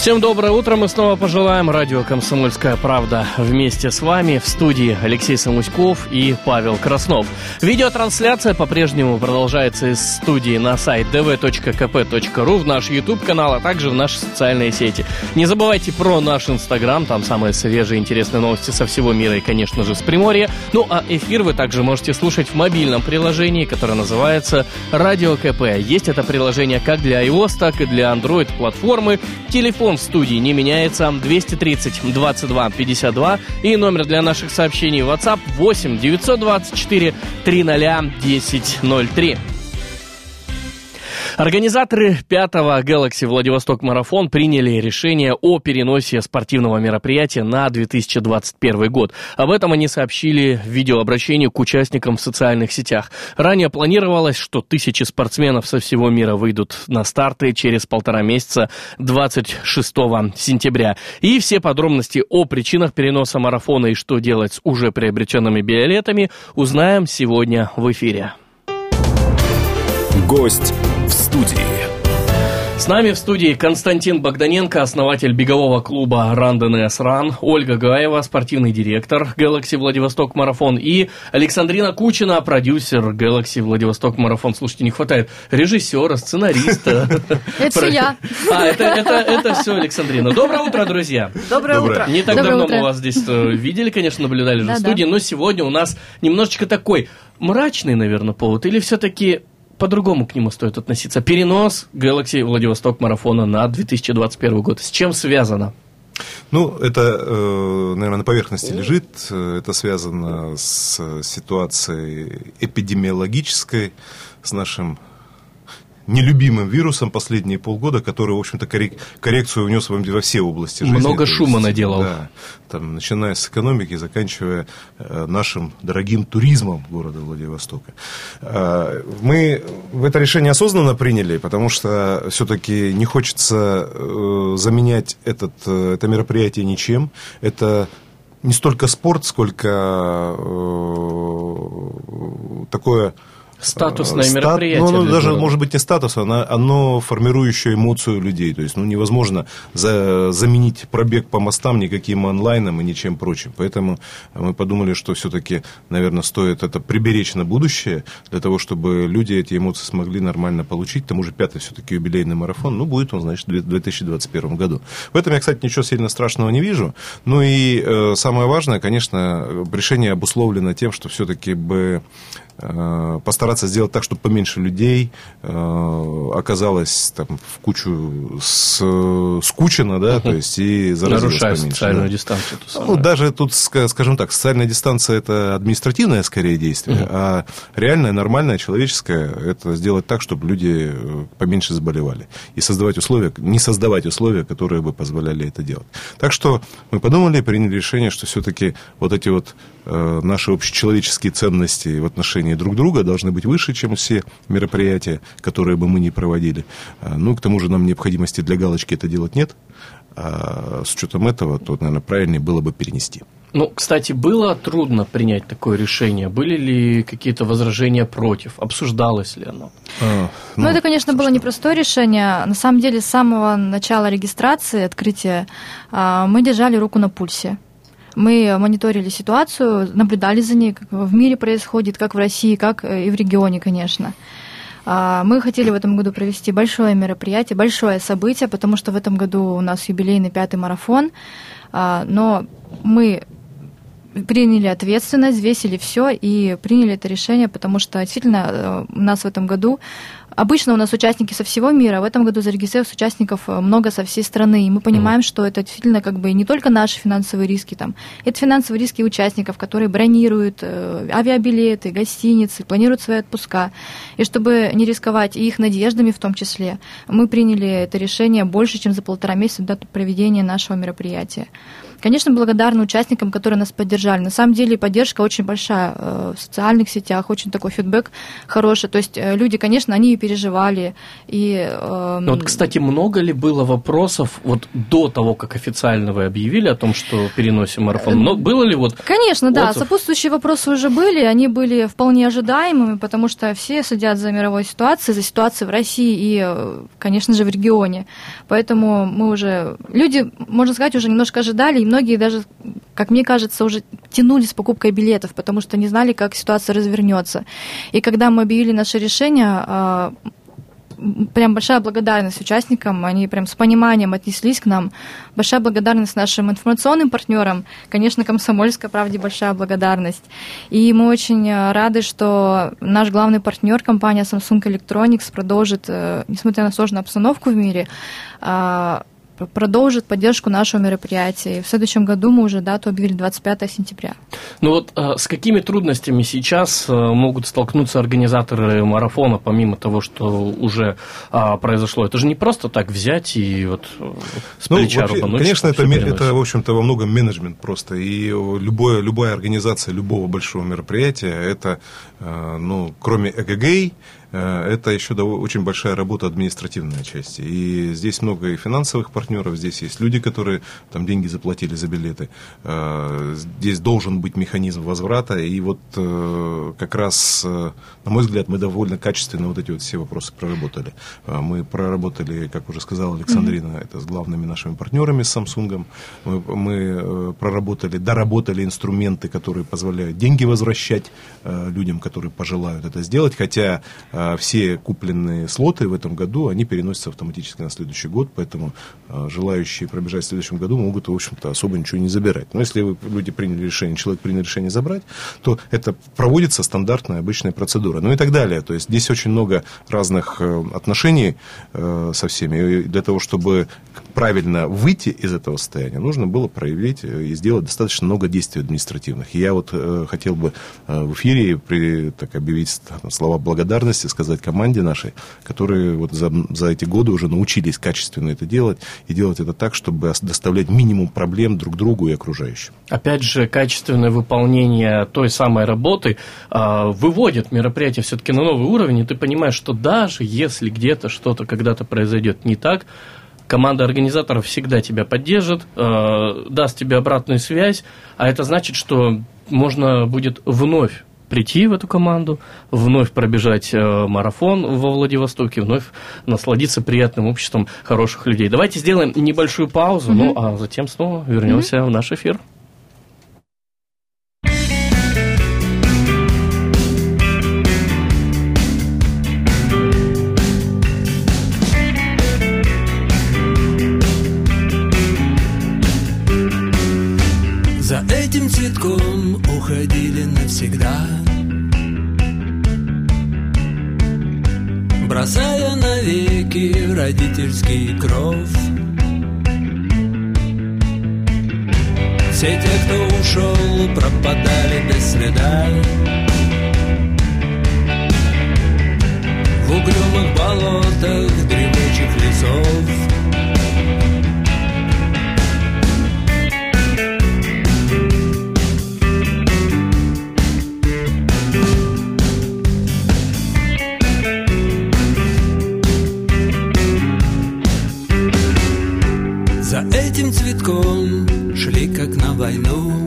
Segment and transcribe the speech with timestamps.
[0.00, 1.68] Всем доброе утро, мы снова пожелаем.
[1.68, 7.26] Радио «Комсомольская правда» вместе с вами в студии Алексей Самуськов и Павел Краснов.
[7.60, 14.16] Видеотрансляция по-прежнему продолжается из студии на сайт dv.kp.ru, в наш YouTube-канал, а также в наши
[14.16, 15.04] социальные сети.
[15.34, 19.84] Не забывайте про наш Инстаграм, там самые свежие интересные новости со всего мира и, конечно
[19.84, 20.48] же, с Приморья.
[20.72, 25.76] Ну а эфир вы также можете слушать в мобильном приложении, которое называется «Радио КП».
[25.78, 29.20] Есть это приложение как для iOS, так и для Android-платформы.
[29.50, 35.40] Телефон Телефон в студии не меняется 230 22 52 и номер для наших сообщений WhatsApp
[35.56, 37.14] 8 924
[37.44, 39.36] 300 1003.
[41.36, 49.12] Организаторы пятого Galaxy Владивосток Марафон приняли решение о переносе спортивного мероприятия на 2021 год.
[49.36, 53.10] Об этом они сообщили в видеообращении к участникам в социальных сетях.
[53.36, 59.94] Ранее планировалось, что тысячи спортсменов со всего мира выйдут на старты через полтора месяца 26
[60.34, 60.96] сентября.
[61.20, 67.06] И все подробности о причинах переноса марафона и что делать с уже приобретенными билетами узнаем
[67.06, 68.34] сегодня в эфире.
[70.28, 70.74] Гость
[71.10, 72.78] в студии.
[72.78, 79.34] С нами в студии Константин Богданенко, основатель бегового клуба Ранденес Ран, Ольга Гаева, спортивный директор
[79.36, 84.54] Galaxy Владивосток Марафон и Александрина Кучина, продюсер Galaxy Владивосток Марафон.
[84.54, 87.08] Слушайте, не хватает режиссера, сценариста.
[87.58, 88.16] Это все я.
[88.50, 90.30] А, это, это, это все Александрина.
[90.30, 91.32] Доброе утро, друзья.
[91.50, 92.06] Доброе утро.
[92.08, 95.64] Не так давно мы вас здесь э, видели, конечно, наблюдали же в студии, но сегодня
[95.64, 97.08] у нас немножечко такой
[97.40, 99.40] мрачный, наверное, повод, или все-таки
[99.80, 101.20] по-другому к нему стоит относиться.
[101.20, 104.80] Перенос Galaxy Владивосток марафона на 2021 год.
[104.80, 105.72] С чем связано?
[106.50, 109.30] Ну, это, э, наверное, на поверхности лежит.
[109.30, 113.92] Это связано с ситуацией эпидемиологической,
[114.42, 114.98] с нашим
[116.10, 120.98] нелюбимым вирусом последние полгода, который, в общем-то, коррекцию внес во все области жизни.
[120.98, 122.02] Много шума есть, наделал.
[122.02, 122.30] Да,
[122.68, 124.66] там, начиная с экономики, заканчивая
[124.98, 127.92] э, нашим дорогим туризмом города Владивостока.
[128.40, 129.62] Э, мы
[130.04, 136.64] это решение осознанно приняли, потому что все-таки не хочется э, заменять этот, э, это мероприятие
[136.64, 137.10] ничем.
[137.40, 137.88] Это
[138.42, 140.80] не столько спорт, сколько э,
[142.70, 143.14] такое
[143.60, 144.42] Статусное Стат...
[144.42, 144.84] мероприятие.
[144.84, 148.54] Ну, ну даже, может быть, не статус, оно, оно формирующее эмоцию людей.
[148.54, 153.52] То есть, ну, невозможно за, заменить пробег по мостам никаким онлайном и ничем прочим.
[153.56, 153.98] Поэтому
[154.34, 159.56] мы подумали, что все-таки, наверное, стоит это приберечь на будущее, для того, чтобы люди эти
[159.56, 161.04] эмоции смогли нормально получить.
[161.04, 164.80] К тому же, пятый все-таки юбилейный марафон, ну, будет он, значит, в 2021 году.
[165.12, 166.94] В этом я, кстати, ничего сильно страшного не вижу.
[167.24, 172.02] Ну и э, самое важное, конечно, решение обусловлено тем, что все-таки бы Э,
[173.24, 175.10] постараться сделать так, чтобы поменьше людей
[175.42, 178.76] э, оказалось там в кучу с,
[179.42, 181.74] скучено, да, то есть и заразилось Нарушая поменьше.
[181.74, 182.12] социальную да.
[182.12, 182.58] дистанцию.
[182.86, 187.08] Ну, даже тут, скажем так, социальная дистанция это административное скорее действие, uh-huh.
[187.10, 187.44] а
[187.76, 193.58] реальное, нормальное, человеческое это сделать так, чтобы люди э, поменьше заболевали и создавать условия, не
[193.58, 195.86] создавать условия, которые бы позволяли это делать.
[196.18, 196.60] Так что
[196.90, 202.54] мы подумали, приняли решение, что все-таки вот эти вот э, наши общечеловеческие ценности в отношении
[202.54, 206.64] друг друга должны быть выше, чем все мероприятия, которые бы мы не проводили.
[207.00, 209.56] А, ну, к тому же нам необходимости для галочки это делать нет.
[210.16, 213.22] А с учетом этого, то, наверное, правильнее было бы перенести.
[213.52, 216.28] Ну, кстати, было трудно принять такое решение?
[216.28, 218.58] Были ли какие-то возражения против?
[218.58, 219.72] Обсуждалось ли оно?
[220.00, 222.44] А, ну, ну, это, конечно, было непростое решение.
[222.46, 225.46] На самом деле, с самого начала регистрации, открытия,
[225.90, 227.58] а, мы держали руку на пульсе.
[228.16, 233.06] Мы мониторили ситуацию, наблюдали за ней, как в мире происходит, как в России, как э,
[233.06, 234.12] и в регионе, конечно.
[234.84, 239.16] А, мы хотели в этом году провести большое мероприятие, большое событие, потому что в этом
[239.16, 241.10] году у нас юбилейный пятый марафон,
[241.72, 242.46] а, но
[242.82, 243.22] мы
[244.26, 249.26] приняли ответственность, взвесили все и приняли это решение, потому что действительно э, у нас в
[249.26, 249.78] этом году
[250.36, 254.04] Обычно у нас участники со всего мира, в этом году зарегистрировалось участников э, много со
[254.04, 255.24] всей страны, и мы понимаем, mm.
[255.24, 257.94] что это действительно как бы не только наши финансовые риски, там,
[258.24, 263.72] это финансовые риски участников, которые бронируют э, авиабилеты, гостиницы, планируют свои отпуска.
[264.16, 266.78] И чтобы не рисковать их надеждами в том числе,
[267.08, 271.48] мы приняли это решение больше, чем за полтора месяца до проведения нашего мероприятия.
[272.00, 274.20] Конечно, благодарны участникам, которые нас поддержали.
[274.20, 278.10] На самом деле поддержка очень большая э, в социальных сетях, очень такой фидбэк
[278.46, 278.88] хороший.
[278.88, 280.94] То есть э, люди, конечно, они и переживали.
[281.26, 286.68] И, э, вот, кстати, много ли было вопросов вот до того, как официально вы объявили
[286.68, 288.22] о том, что переносим марафон?
[288.22, 289.72] Но было ли вот Конечно, да.
[289.72, 291.20] Сопутствующие вопросы уже были.
[291.24, 296.16] Они были вполне ожидаемыми, потому что все следят за мировой ситуацией, за ситуацией в России
[296.18, 298.06] и, э, конечно же, в регионе.
[298.48, 299.76] Поэтому мы уже...
[299.88, 302.44] Люди, можно сказать, уже немножко ожидали, многие даже,
[302.94, 307.44] как мне кажется, уже тянули с покупкой билетов, потому что не знали, как ситуация развернется.
[307.92, 310.12] И когда мы объявили наше решение, а,
[311.34, 314.92] прям большая благодарность участникам, они прям с пониманием отнеслись к нам.
[315.36, 320.24] Большая благодарность нашим информационным партнерам, конечно, Комсомольской правде большая благодарность.
[320.70, 326.64] И мы очень э, рады, что наш главный партнер, компания Samsung Electronics, продолжит, э, несмотря
[326.64, 327.88] на сложную обстановку в мире,
[328.40, 329.02] а,
[329.46, 331.58] продолжит поддержку нашего мероприятия.
[331.58, 334.14] И в следующем году мы уже дату объявили 25 сентября.
[334.60, 340.26] Ну вот э, с какими трудностями сейчас э, могут столкнуться организаторы марафона, помимо того, что
[340.26, 340.96] уже
[341.30, 342.04] а, произошло?
[342.04, 344.12] Это же не просто так взять и вот э,
[344.58, 345.42] с ну, плеча вообще, рубануть.
[345.42, 347.94] Конечно, это, это, в общем-то, во многом менеджмент просто.
[347.94, 351.80] И любое, любая организация любого большого мероприятия, это,
[352.20, 357.40] ну, кроме ЭГГ, Э, это еще очень большая работа административная часть.
[357.40, 360.62] И здесь много и финансовых партнеров, здесь есть люди, которые
[360.92, 362.28] там деньги заплатили за билеты.
[362.64, 365.38] Э, здесь должен быть механизм возврата.
[365.38, 369.98] И вот э, как раз, на мой взгляд, мы довольно качественно вот эти вот все
[369.98, 370.94] вопросы проработали.
[371.26, 373.84] Мы проработали, как уже сказала Александрина, mm-hmm.
[373.84, 375.84] это с главными нашими партнерами, с Samsung.
[376.24, 381.10] Мы, мы проработали, доработали инструменты, которые позволяют деньги возвращать
[381.44, 383.34] людям, которые пожелают это сделать.
[383.36, 383.82] Хотя
[384.38, 388.72] все купленные слоты в этом году, они переносятся автоматически на следующий год, поэтому
[389.08, 392.52] а, желающие пробежать в следующем году могут, в общем-то, особо ничего не забирать.
[392.54, 395.02] Но если люди приняли решение, человек принял решение забрать,
[395.42, 398.00] то это проводится стандартная обычная процедура.
[398.00, 398.60] Ну и так далее.
[398.60, 401.36] То есть здесь очень много разных э, отношений
[401.72, 402.80] э, со всеми.
[402.80, 403.68] И для того, чтобы
[404.14, 409.34] правильно выйти из этого состояния, нужно было проявить э, и сделать достаточно много действий административных.
[409.34, 409.74] И я вот
[410.08, 410.52] хотел бы
[410.86, 415.14] в эфире при, так, объявить слова благодарности сказать, команде нашей,
[415.44, 418.78] которые вот за, за эти годы уже научились качественно это делать
[419.08, 422.72] и делать это так, чтобы доставлять минимум проблем друг другу и окружающим.
[422.88, 426.16] Опять же, качественное выполнение той самой работы
[426.50, 431.46] э, выводит мероприятие все-таки на новый уровень, и ты понимаешь, что даже если где-то что-то
[431.46, 432.86] когда-то произойдет не так,
[433.46, 437.84] команда организаторов всегда тебя поддержит, э, даст тебе обратную связь,
[438.16, 442.38] а это значит, что можно будет вновь прийти в эту команду,
[442.70, 445.84] вновь пробежать э, марафон во Владивостоке, вновь
[446.26, 448.48] насладиться приятным обществом хороших людей.
[448.48, 450.14] Давайте сделаем небольшую паузу, mm-hmm.
[450.14, 451.86] ну а затем снова вернемся mm-hmm.
[451.86, 452.38] в наш эфир.
[468.50, 471.06] Цветком уходили навсегда.
[475.08, 478.48] Бросая навеки родительский кров.
[482.32, 485.66] Все те, кто ушел, пропадали без следа.
[489.66, 493.19] В угрюмых болотах дремучих лесов
[512.40, 512.99] как на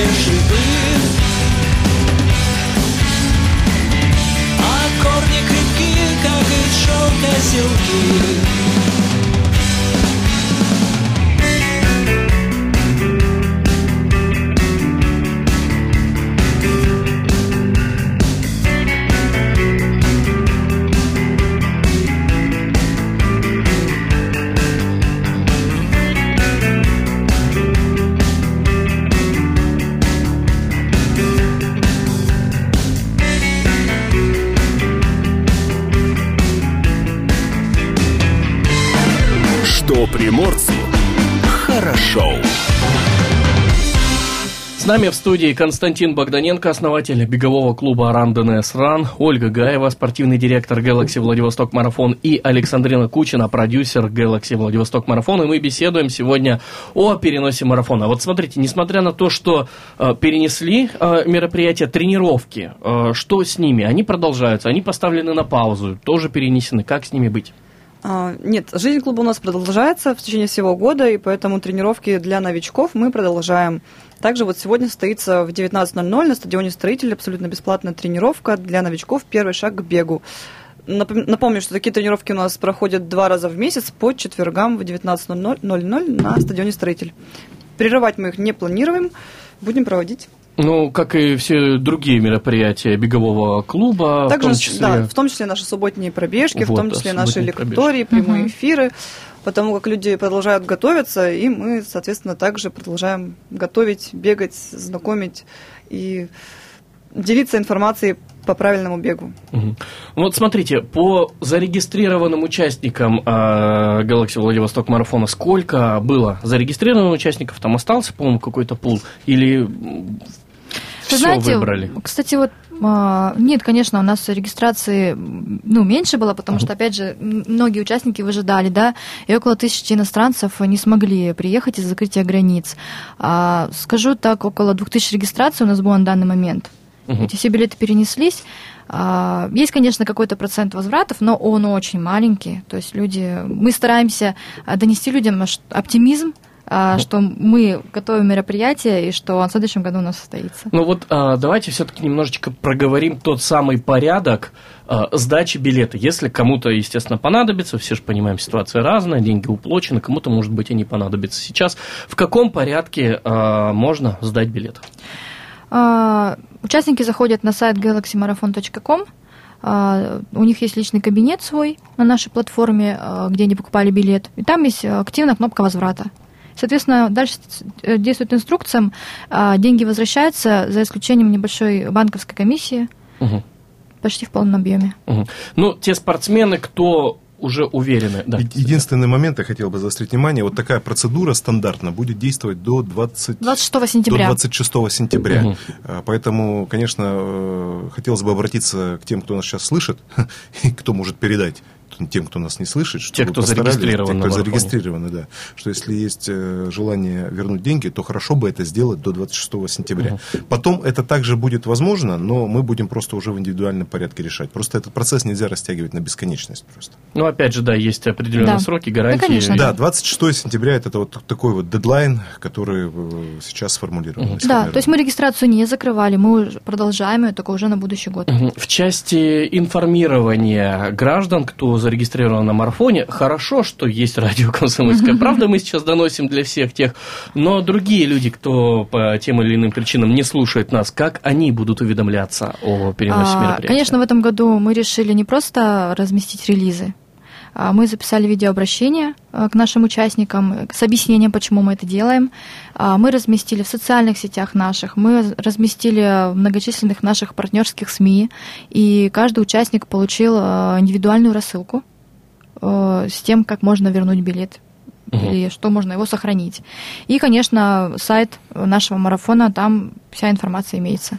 [0.00, 0.58] стебле шипы
[4.58, 8.69] А корни крепки, как из шелка селки
[44.90, 50.80] нами в студии Константин Богданенко, основатель бегового клуба Run DNS Run, Ольга Гаева, спортивный директор
[50.80, 55.42] Galaxy Владивосток Марафон и Александрина Кучина, продюсер Galaxy Владивосток Марафон.
[55.42, 56.60] И мы беседуем сегодня
[56.94, 58.08] о переносе марафона.
[58.08, 59.68] Вот смотрите, несмотря на то, что
[60.00, 63.84] э, перенесли э, мероприятия, тренировки, э, что с ними?
[63.84, 66.82] Они продолжаются, они поставлены на паузу, тоже перенесены.
[66.82, 67.52] Как с ними быть?
[68.02, 72.40] А, Нет, жизнь клуба у нас продолжается в течение всего года, и поэтому тренировки для
[72.40, 73.82] новичков мы продолжаем.
[74.20, 79.52] Также вот сегодня состоится в 19.00 на стадионе «Строитель» абсолютно бесплатная тренировка для новичков «Первый
[79.52, 80.22] шаг к бегу».
[80.86, 84.82] Напом- Напомню, что такие тренировки у нас проходят два раза в месяц по четвергам в
[84.82, 87.12] 19.00 на стадионе «Строитель».
[87.76, 89.10] Прерывать мы их не планируем,
[89.60, 90.28] будем проводить.
[90.62, 94.80] Ну, как и все другие мероприятия бегового клуба, Также, в том числе...
[94.80, 98.42] да, в том числе наши субботние пробежки, в Вот, том да, числе наши лектории, прямые
[98.42, 98.48] Мгм.
[98.48, 98.90] эфиры,
[99.44, 105.44] потому как люди продолжают готовиться, и мы, соответственно, также продолжаем готовить, бегать, знакомить
[105.88, 106.28] и
[107.14, 109.32] делиться информацией по правильному бегу.
[109.52, 109.76] Мгм.
[110.14, 113.22] Вот смотрите, по зарегистрированным участникам э,
[114.02, 117.58] Galaxy Владивосток марафона сколько было зарегистрированных участников?
[117.60, 119.00] Там остался, по-моему, какой-то пул?
[119.26, 119.68] Или
[121.12, 121.90] Вы знаете, выбрали?
[122.02, 122.50] кстати, вот
[122.82, 128.22] а, нет, конечно, у нас регистрации ну, меньше было, потому что, опять же, многие участники
[128.22, 128.94] выжидали, да,
[129.26, 132.76] и около тысячи иностранцев не смогли приехать из-за закрытия границ.
[133.18, 136.70] А, скажу так, около двух тысяч регистраций у нас было на данный момент.
[137.06, 138.44] Эти все билеты перенеслись.
[138.88, 142.62] А, Есть, конечно, какой-то процент возвратов, но он очень маленький.
[142.68, 144.36] То есть люди, мы стараемся
[144.76, 146.34] донести людям оптимизм,
[146.70, 150.68] что мы готовим мероприятие и что в следующем году у нас состоится.
[150.70, 154.52] Ну вот а, давайте все-таки немножечко проговорим тот самый порядок
[154.86, 155.96] а, сдачи билета.
[155.96, 160.74] Если кому-то, естественно, понадобится, все же понимаем, ситуация разная, деньги уплочены, кому-то, может быть, и
[160.74, 161.76] не понадобится сейчас.
[162.06, 164.80] В каком порядке а, можно сдать билет?
[165.70, 169.04] А, Участники заходят на сайт galaxymarathon.com.
[169.62, 174.30] А, У них есть личный кабинет свой на нашей платформе, а, где они покупали билет.
[174.36, 176.10] И там есть а, активная кнопка возврата.
[176.60, 177.34] Соответственно, дальше
[177.82, 178.92] э, действует инструкциям.
[179.30, 182.88] а, Деньги возвращаются за исключением небольшой банковской комиссии
[183.18, 183.42] Мгм,
[184.02, 184.94] почти в полном объеме.
[185.06, 185.26] мгм.
[185.56, 188.22] Ну, те спортсмены, кто уже уверены.
[188.26, 188.38] Да.
[188.38, 193.38] Единственный момент, я хотел бы заострить внимание, вот такая процедура стандартно будет действовать до 20...
[193.40, 194.24] 26 сентября.
[194.28, 195.56] До 26 сентября.
[195.84, 199.98] А, Поэтому, конечно, э, хотелось бы обратиться к тем, кто нас сейчас слышит,
[200.62, 201.62] и кто может передать
[202.08, 205.26] тем, кто нас не слышит, чтобы Те, кто зарегистрирован те, кто зарегистрированы, да,
[205.56, 210.18] что если есть э, желание вернуть деньги, то хорошо бы это сделать до 26 сентября.
[210.48, 214.50] Потом это также будет возможно, но мы будем просто уже в индивидуальном порядке решать.
[214.50, 216.94] Просто этот процесс нельзя растягивать на бесконечность просто.
[217.14, 218.58] Ну, опять же, да, есть определенные Да.
[218.60, 219.26] сроки, Да, гарантии.
[219.26, 224.38] конечно, Да, 26 сентября это вот такой вот дедлайн, который э, сейчас сформулирован.
[224.44, 228.28] Да, то есть мы регистрацию не закрывали, мы продолжаем ее, только уже на будущий год.
[228.30, 228.52] Мгм.
[228.56, 229.48] В части
[230.00, 236.28] информирования граждан, кто зарегистрирован на марафоне, хорошо, что есть радио «Комсомольская правда», мы сейчас доносим
[236.28, 236.94] для всех тех,
[237.34, 241.80] но другие люди, кто по тем или иным причинам не слушает нас, как они будут
[241.80, 243.66] уведомляться о переносе А, мероприятия?
[243.66, 246.94] Конечно, в этом году мы решили не просто разместить релизы,
[247.54, 252.30] Мы записали видеообращение э, к нашим участникам э, с объяснением, почему мы это делаем.
[252.74, 258.30] А, Мы разместили в социальных сетях наших, мы разместили в многочисленных наших партнерских СМИ,
[258.70, 261.82] и каждый участник получил э, индивидуальную рассылку
[262.62, 264.60] с тем, как можно вернуть билет
[265.10, 266.60] или что можно его сохранить.
[267.06, 271.18] И, конечно, сайт нашего марафона, там вся информация имеется.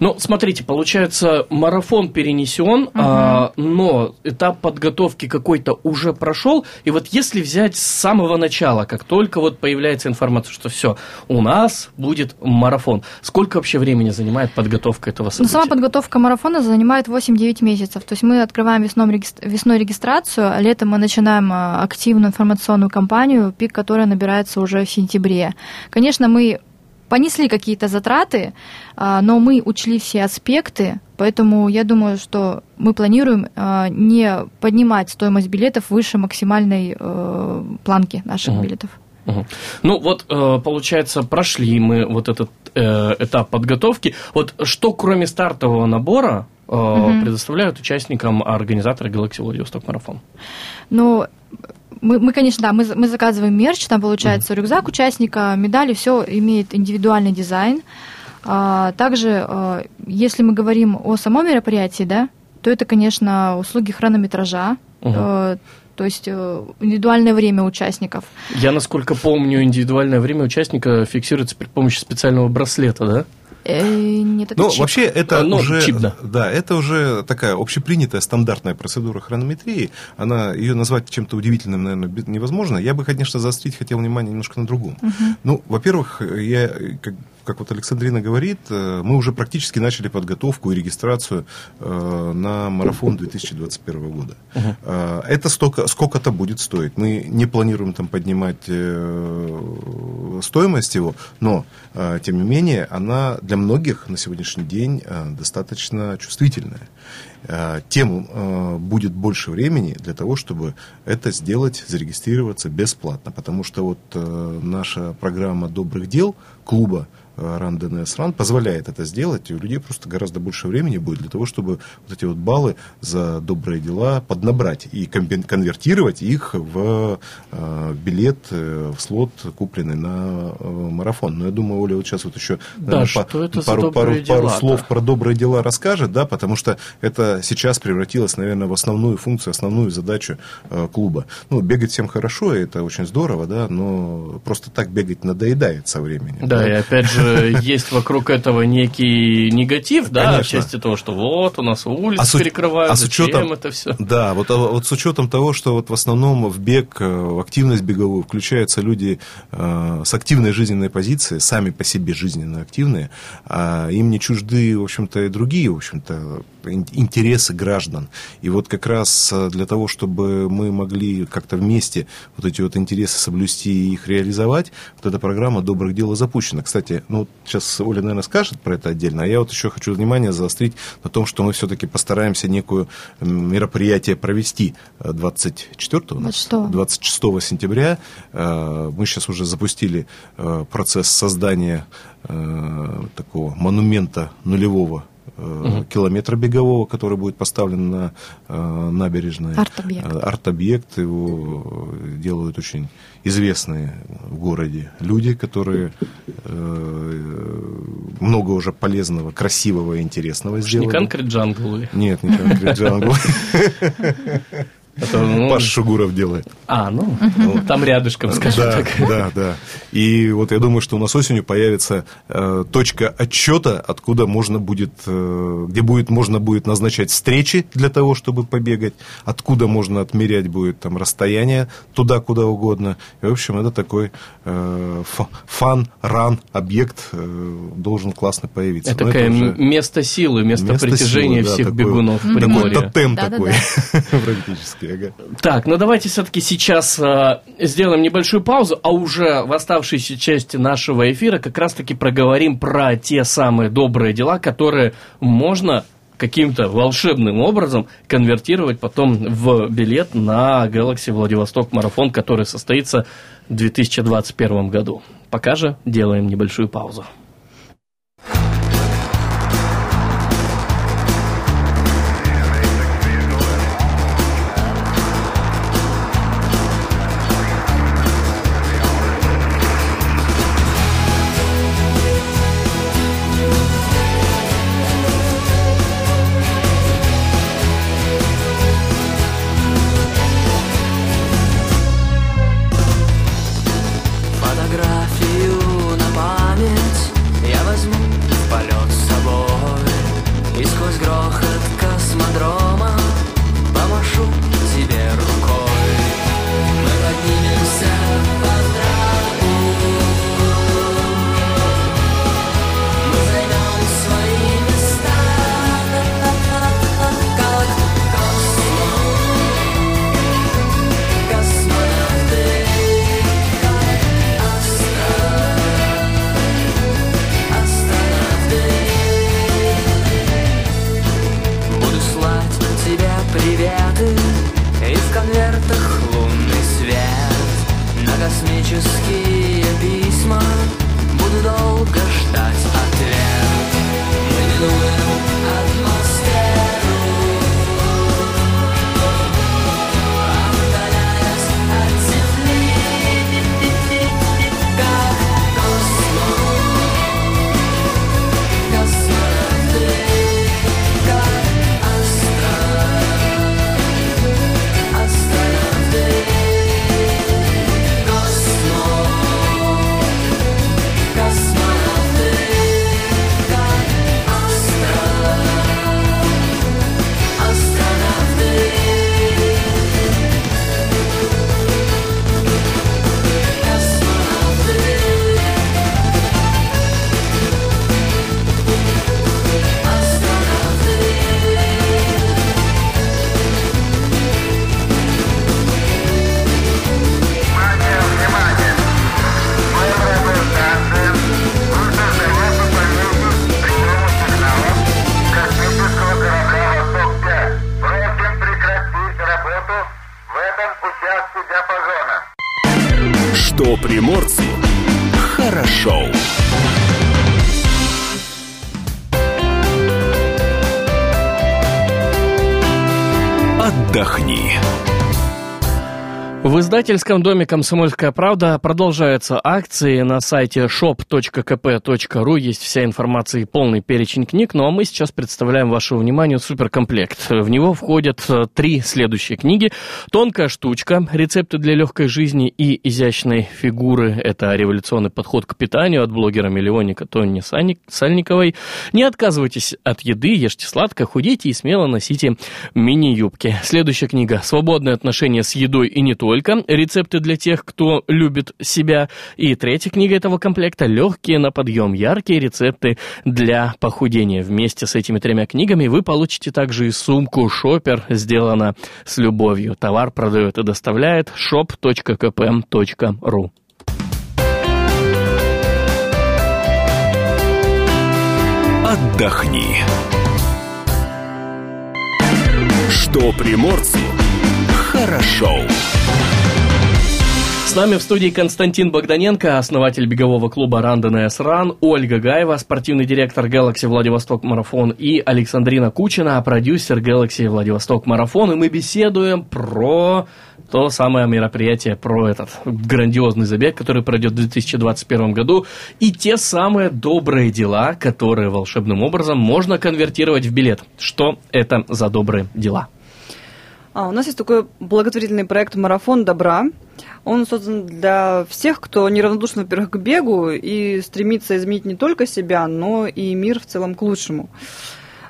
[0.00, 6.64] Ну, смотрите, получается, марафон перенесен, а, но этап подготовки какой-то уже прошел.
[6.84, 10.96] И вот если взять с самого начала, как только вот появляется информация, что все,
[11.28, 15.52] у нас будет марафон, сколько вообще времени занимает подготовка этого события?
[15.52, 18.02] сама подготовка марафона занимает 8-9 месяцев.
[18.04, 22.90] То есть мы открываем весном, регистр- весной регистрацию, а летом мы начинаем а, активную информационную
[22.90, 25.54] кампанию, пик которой набирается уже в сентябре.
[25.90, 26.60] Конечно, мы
[27.08, 28.52] понесли какие-то затраты,
[28.96, 35.10] а, но мы учли все аспекты, поэтому я думаю, что мы планируем а, не поднимать
[35.10, 38.62] стоимость билетов выше максимальной э, планки наших Мгм.
[38.62, 38.90] билетов.
[39.26, 39.46] Мгм.
[39.82, 44.14] Ну вот, э, получается, прошли мы вот этот э, этап подготовки.
[44.34, 47.20] Вот что кроме стартового набора Мгм.
[47.22, 50.20] предоставляют участникам организаторы Galaxy Владивосток Марафон?
[50.90, 51.26] Ну,
[52.00, 56.74] мы, мы, конечно, да, мы, мы заказываем мерч, там получается рюкзак участника, медали, все имеет
[56.74, 57.82] индивидуальный дизайн.
[58.44, 62.28] А, также, а, если мы говорим о самом мероприятии, да,
[62.62, 65.56] то это, конечно, услуги хронометража, э,
[65.96, 68.24] то есть э, индивидуальное время участников.
[68.54, 73.24] Я, насколько помню, индивидуальное время участника фиксируется при помощи специального браслета, да?
[73.64, 74.80] Э, нет, это Ну, чип.
[74.80, 76.50] вообще, это А, ну, уже, чип, да.
[76.50, 79.90] это уже такая общепринятая стандартная процедура хронометрии.
[80.16, 82.76] Она, ее назвать чем-то удивительным, наверное, невозможно.
[82.76, 84.98] Я бы, конечно, заострить хотел внимание немножко на другом.
[85.44, 86.68] Ну, во-первых, я,
[87.00, 87.14] как,
[87.44, 91.46] как вот Александрина говорит, э, мы уже практически начали подготовку и регистрацию
[91.78, 94.36] э, на марафон 2021 года.
[94.54, 96.96] Э, Это столько, сколько-то будет стоить.
[96.96, 98.64] Мы не планируем там поднимать
[100.42, 101.64] стоимость его, но,
[102.22, 105.02] тем не менее, она для многих на сегодняшний день
[105.38, 106.88] достаточно чувствительная.
[107.88, 113.32] Тем э, будет больше времени для того, чтобы это сделать, зарегистрироваться бесплатно.
[113.32, 119.50] Потому что вот э, наша программа добрых дел клуба РАН ДНС РАН позволяет это сделать,
[119.50, 122.76] и у людей просто гораздо больше времени будет для того, чтобы вот эти вот баллы
[123.00, 127.18] за добрые дела поднабрать и конвертировать их в
[127.52, 131.38] э, билет, э, в слот, купленный на э, марафон.
[131.38, 134.48] Но я думаю, Оля вот сейчас вот еще Да, наверное, за пару, пару, добрые пару
[134.50, 139.52] слов про добрые дела расскажет, да, потому что это сейчас превратилось, наверное, в основную функцию,
[139.52, 140.38] основную задачу
[140.92, 141.26] клуба.
[141.50, 146.00] Ну, бегать всем хорошо, и это очень здорово, да, но просто так бегать надоедает со
[146.00, 146.46] временем.
[146.46, 147.23] Да, и опять же,
[147.62, 152.38] есть вокруг этого некий негатив, да, в части того, что вот у нас улицы А
[152.38, 153.94] перекрывают, а с учетом- это все?
[153.98, 157.40] Да, вот, а вот с учетом того, что вот в основном в бег, э, в
[157.40, 159.18] активность беговую включаются люди
[159.52, 163.10] э, с активной жизненной позицией, сами по себе жизненно активные,
[163.46, 168.08] а им не чужды, в общем-то, и другие, в общем-то, интересы граждан.
[168.42, 172.76] И вот как раз э, для того, чтобы мы могли как-то вместе вот эти вот
[172.76, 176.62] интересы соблюсти и их реализовать, вот эта программа добрых дел запущена.
[176.62, 180.32] Кстати, ну сейчас Оля, наверное, скажет про это отдельно, а я вот еще хочу внимание
[180.32, 182.88] заострить на том, что мы все-таки постараемся некую
[183.20, 186.70] м, мероприятие провести э, 24 у нас, 26.
[186.70, 187.98] 26 сентября.
[188.32, 191.86] Э, Мы сейчас уже запустили э, процесс создания
[193.16, 195.04] такого монумента нулевого
[195.36, 198.12] э, километра бегового, который будет поставлен на
[198.48, 199.54] э, набережной.
[199.54, 200.06] Арт-объект.
[200.06, 200.98] Э, Арт-объект.
[200.98, 202.88] Его делают очень
[203.24, 203.94] известные
[204.28, 205.92] в городе люди, которые
[206.44, 207.60] э,
[208.20, 210.90] много уже полезного, красивого и интересного Не сделали.
[210.90, 211.88] конкрет джангл или?
[211.92, 213.14] Нет, не конкрет джангл.
[214.96, 216.46] Это, ну, Паш Шугуров делает.
[216.66, 217.16] А, ну,
[217.66, 218.86] там рядышком, скажем Да, так.
[219.08, 219.56] да, да.
[219.92, 224.92] И вот я думаю, что у нас осенью появится э, точка отчета, откуда можно будет,
[225.06, 230.78] э, где будет можно будет назначать встречи для того, чтобы побегать, откуда можно отмерять будет
[230.80, 232.96] там расстояние туда, куда угодно.
[233.22, 234.12] И, в общем, это такой
[234.44, 238.92] э, ф- фан, ран, объект э, должен классно появиться.
[238.92, 242.20] Это Но такое уже м- место силы, место, место притяжения силы, да, всех такой- бегунов
[242.22, 242.74] в Такой Приморье.
[242.80, 243.36] тотем Да-да-да.
[243.36, 243.52] такой,
[244.24, 244.83] практически.
[244.92, 245.12] Ага.
[245.40, 251.10] Так, ну давайте все-таки сейчас э, сделаем небольшую паузу, а уже в оставшейся части нашего
[251.12, 255.84] эфира как раз-таки проговорим про те самые добрые дела, которые можно
[256.16, 263.06] каким-то волшебным образом конвертировать потом в билет на Galaxy Владивосток марафон, который состоится
[263.48, 265.02] в 2021 году.
[265.30, 267.04] Пока же делаем небольшую паузу.
[426.84, 430.02] Издательском доме «Комсомольская правда» продолжаются акции.
[430.02, 434.52] На сайте shop.kp.ru есть вся информация и полный перечень книг.
[434.52, 437.30] Ну а мы сейчас представляем вашему вниманию суперкомплект.
[437.30, 439.72] В него входят э, три следующие книги.
[440.12, 441.08] «Тонкая штучка.
[441.10, 444.10] Рецепты для легкой жизни и изящной фигуры».
[444.12, 447.40] Это революционный подход к питанию от блогера-миллионника Тони
[447.88, 448.54] Сальниковой.
[448.92, 452.36] Не отказывайтесь от еды, ешьте сладко, худейте и смело носите
[452.74, 453.56] мини-юбки.
[453.62, 458.52] Следующая книга «Свободное отношение с едой и не только» только рецепты для тех, кто любит
[458.60, 459.08] себя.
[459.36, 461.92] И третья книга этого комплекта «Легкие на подъем.
[461.92, 464.42] Яркие рецепты для похудения».
[464.42, 469.76] Вместе с этими тремя книгами вы получите также и сумку «Шопер», сделана с любовью.
[469.76, 473.50] Товар продает и доставляет shop.kp.ru.
[478.86, 479.82] Отдохни.
[482.90, 483.98] Что приморцу
[484.94, 485.50] хорошо.
[487.74, 493.46] С нами в студии Константин Богданенко, основатель бегового клуба Рандон Ран, Ольга Гаева, спортивный директор
[493.46, 498.52] Galaxy Владивосток Марафон и Александрина Кучина, продюсер Galaxy Владивосток Марафон.
[498.52, 500.28] И мы беседуем про
[500.70, 505.66] то самое мероприятие, про этот грандиозный забег, который пройдет в 2021 году,
[505.98, 510.84] и те самые добрые дела, которые волшебным образом можно конвертировать в билет.
[510.96, 512.86] Что это за добрые дела?
[513.94, 516.66] А, у нас есть такой благотворительный проект «Марафон добра».
[517.24, 522.66] Он создан для всех, кто неравнодушен, во-первых, к бегу и стремится изменить не только себя,
[522.68, 524.48] но и мир в целом к лучшему.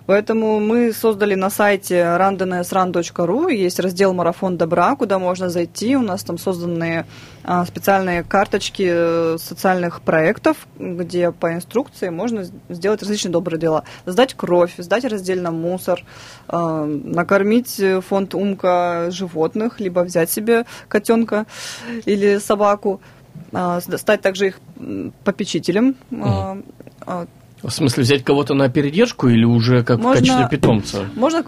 [0.07, 5.97] Поэтому мы создали на сайте randonesrun.ru, есть раздел «Марафон добра», куда можно зайти.
[5.97, 7.07] У нас там созданы
[7.43, 13.85] а, специальные карточки э, социальных проектов, где по инструкции можно сделать различные добрые дела.
[14.05, 16.05] Сдать кровь, сдать раздельно мусор,
[16.49, 21.47] а, накормить фонд «Умка» животных, либо взять себе котенка
[22.05, 23.01] или собаку,
[23.53, 24.61] а, стать также их
[25.25, 25.97] попечителем.
[26.11, 26.63] Mm.
[27.65, 31.05] В смысле, взять кого-то на передержку или уже как можно, в качестве питомца?
[31.15, 31.45] Можно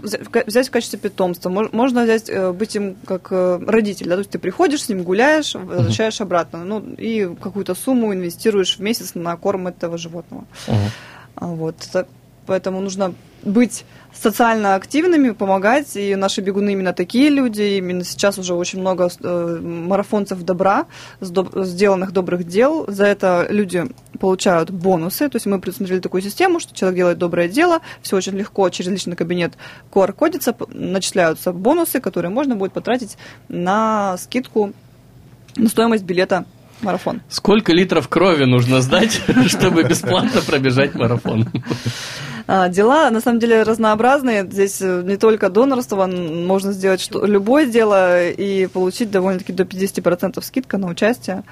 [0.47, 1.51] взять в качестве питомца.
[1.51, 4.09] Можно взять, э, быть им как э, родитель.
[4.09, 4.15] Да?
[4.15, 6.23] То есть ты приходишь с ним, гуляешь, возвращаешь uh-huh.
[6.23, 6.65] обратно.
[6.65, 10.45] Ну, и какую-то сумму инвестируешь в месяц на корм этого животного.
[10.67, 10.91] Uh-huh.
[11.37, 11.77] Вот.
[12.47, 15.97] Поэтому нужно быть социально активными, помогать.
[15.97, 17.63] И наши бегуны именно такие люди.
[17.63, 20.87] Именно сейчас уже очень много э, марафонцев добра,
[21.21, 22.87] сделанных добрых дел.
[22.89, 23.85] За это люди
[24.19, 25.29] получают бонусы.
[25.29, 28.91] То есть мы предусмотрели такую систему, что человек делает доброе дело, все очень легко через
[28.91, 29.55] личный кабинет
[29.93, 33.17] QR-кодится, начисляются бонусы, которые можно будет потратить
[33.49, 34.73] на скидку
[35.57, 36.45] на стоимость билета
[36.83, 37.23] марафон.
[37.29, 41.49] Сколько литров крови нужно сдать, чтобы бесплатно пробежать марафон?
[42.49, 44.45] А, дела, на самом деле, разнообразные.
[44.45, 50.41] Здесь э, не только донорство, можно сделать что, любое дело и получить довольно-таки до 50%
[50.43, 51.43] скидка на участие.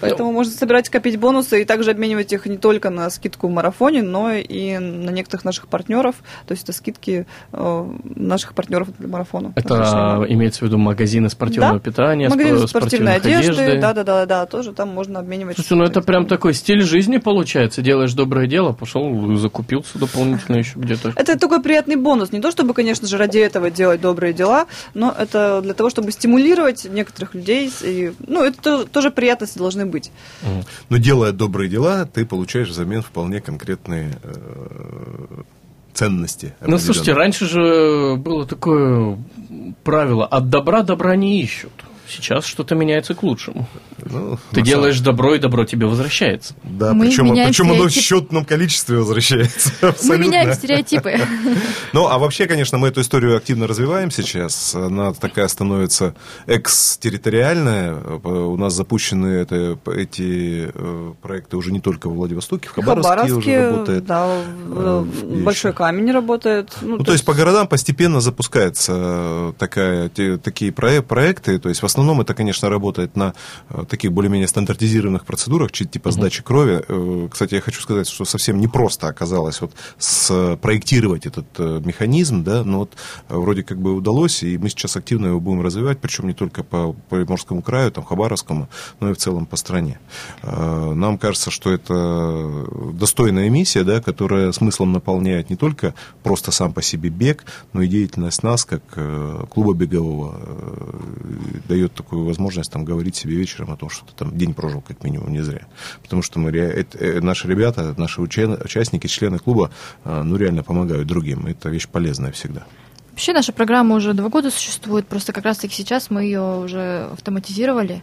[0.00, 4.02] Поэтому можно собирать, копить бонусы и также обменивать их не только на скидку в марафоне,
[4.02, 6.16] но и на некоторых наших партнеров.
[6.46, 9.52] То есть это скидки э, наших партнеров для марафона.
[9.56, 11.80] Это имеется в виду магазины спортивного да?
[11.80, 13.78] питания, магазины спортивной одежды.
[13.80, 15.56] Да, да, да, да, тоже там можно обменивать.
[15.56, 17.82] Слушай, ну это прям такой стиль жизни получается.
[17.82, 21.12] Делаешь доброе дело, пошел, закупился дополнительно еще где-то.
[21.16, 22.32] Это такой приятный бонус.
[22.32, 26.12] Не то, чтобы, конечно же, ради этого делать добрые дела, но это для того, чтобы
[26.12, 27.70] стимулировать некоторых людей.
[27.82, 30.12] И, ну, это тоже приятности должны быть.
[30.88, 35.42] Но делая добрые дела, ты получаешь взамен вполне конкретные э,
[35.92, 36.54] ценности.
[36.60, 39.18] Ну, слушайте, раньше же было такое
[39.84, 41.72] правило, от добра добра не ищут.
[42.10, 43.68] Сейчас что-то меняется к лучшему.
[44.04, 45.04] Ну, Ты делаешь самом...
[45.04, 46.54] добро, и добро тебе возвращается.
[46.64, 49.70] Да, Мы причем, причем оно в счетном количестве возвращается.
[50.04, 51.20] Мы меняем стереотипы.
[51.92, 54.74] Ну, а вообще, конечно, мы эту историю активно развиваем сейчас.
[54.74, 56.14] Она такая становится
[56.46, 57.96] экстерриториальная.
[58.22, 63.38] У нас запущены это, эти э, проекты уже не только в Владивостоке, в Хабаровске, Хабаровске
[63.38, 64.06] уже работает.
[64.06, 64.26] Да,
[64.68, 66.70] в э, Большой Камень работает.
[66.80, 71.58] Ну, ну то, есть по городам постепенно запускаются такая, те, такие проекты.
[71.58, 73.34] То есть в основном это, конечно, работает на
[73.70, 76.82] э, таких таких более-менее стандартизированных процедурах, типа сдачи крови.
[76.88, 82.64] Э, кстати, я хочу сказать, что совсем непросто оказалось вот спроектировать этот э, механизм, да,
[82.64, 82.92] но вот
[83.28, 86.94] вроде как бы удалось, и мы сейчас активно его будем развивать, причем не только по
[87.10, 88.68] Приморскому краю, там, Хабаровскому,
[89.00, 89.98] но и в целом по стране.
[90.42, 96.82] Нам кажется, что это достойная миссия, да, которая смыслом наполняет не только просто сам по
[96.82, 98.82] себе бег, но и деятельность нас, как
[99.50, 100.40] клуба бегового,
[101.68, 105.02] дает такую возможность там говорить себе вечером о том, что ты там день прожил как
[105.04, 105.66] минимум не зря.
[106.02, 109.70] Потому что мы, это, э, наши ребята, наши участники, члены клуба,
[110.04, 111.46] э, ну, реально помогают другим.
[111.46, 112.66] Это вещь полезная всегда.
[113.10, 118.02] Вообще наша программа уже два года существует, просто как раз-таки сейчас мы ее уже автоматизировали.